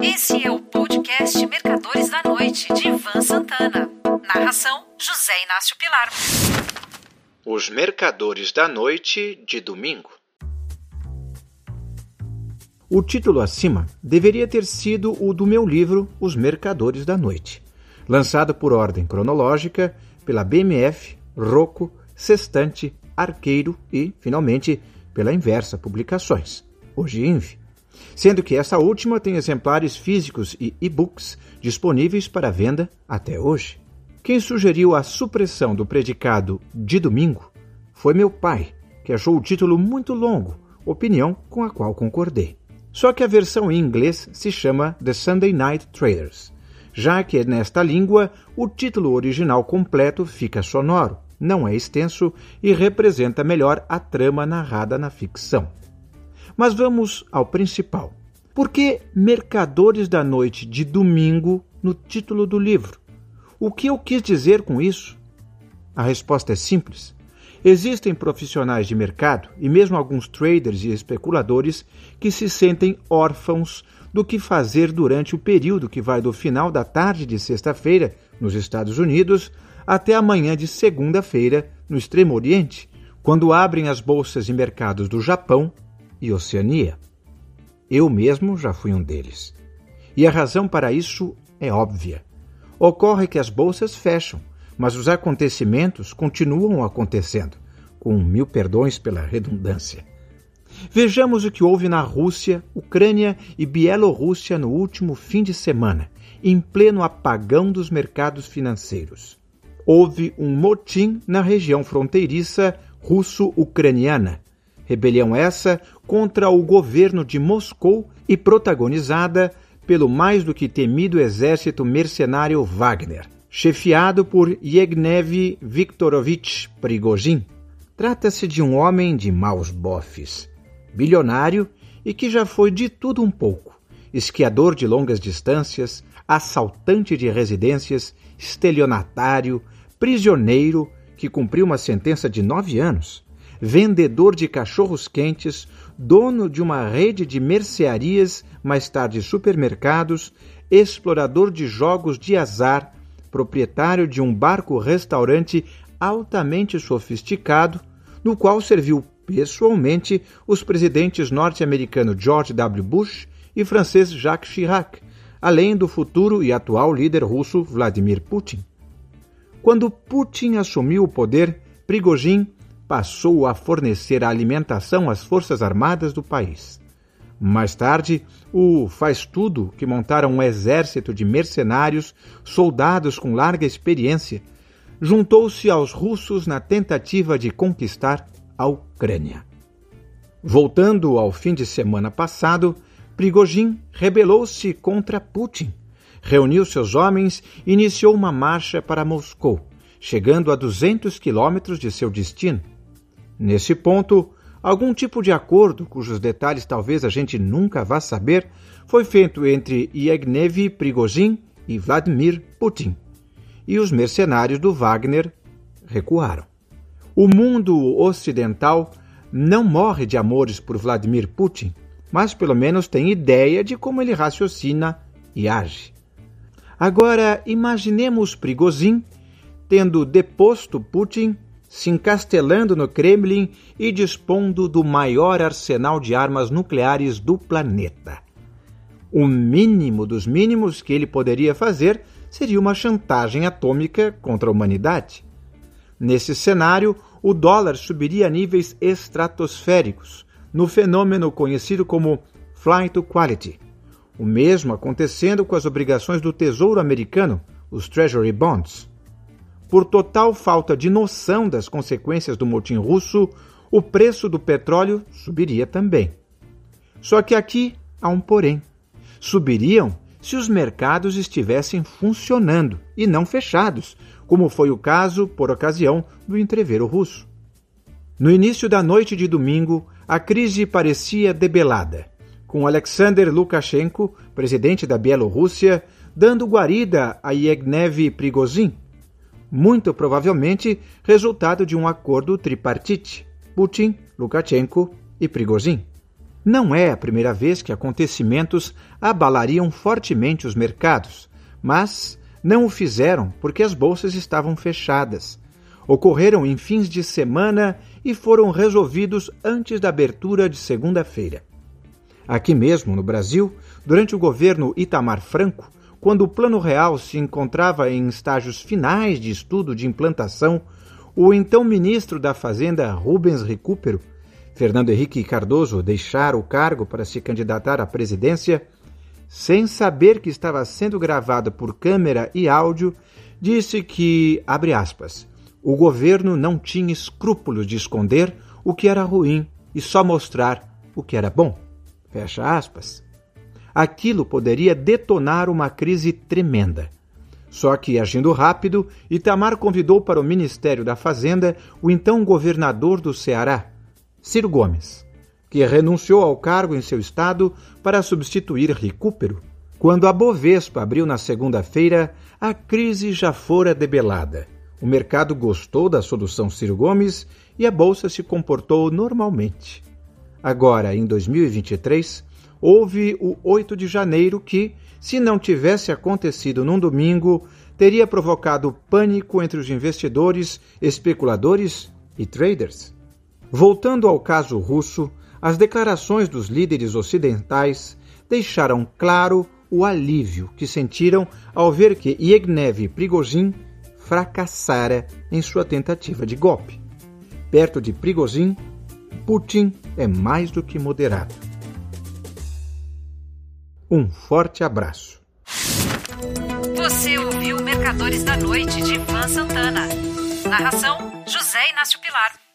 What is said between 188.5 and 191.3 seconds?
a Ucrânia. Voltando ao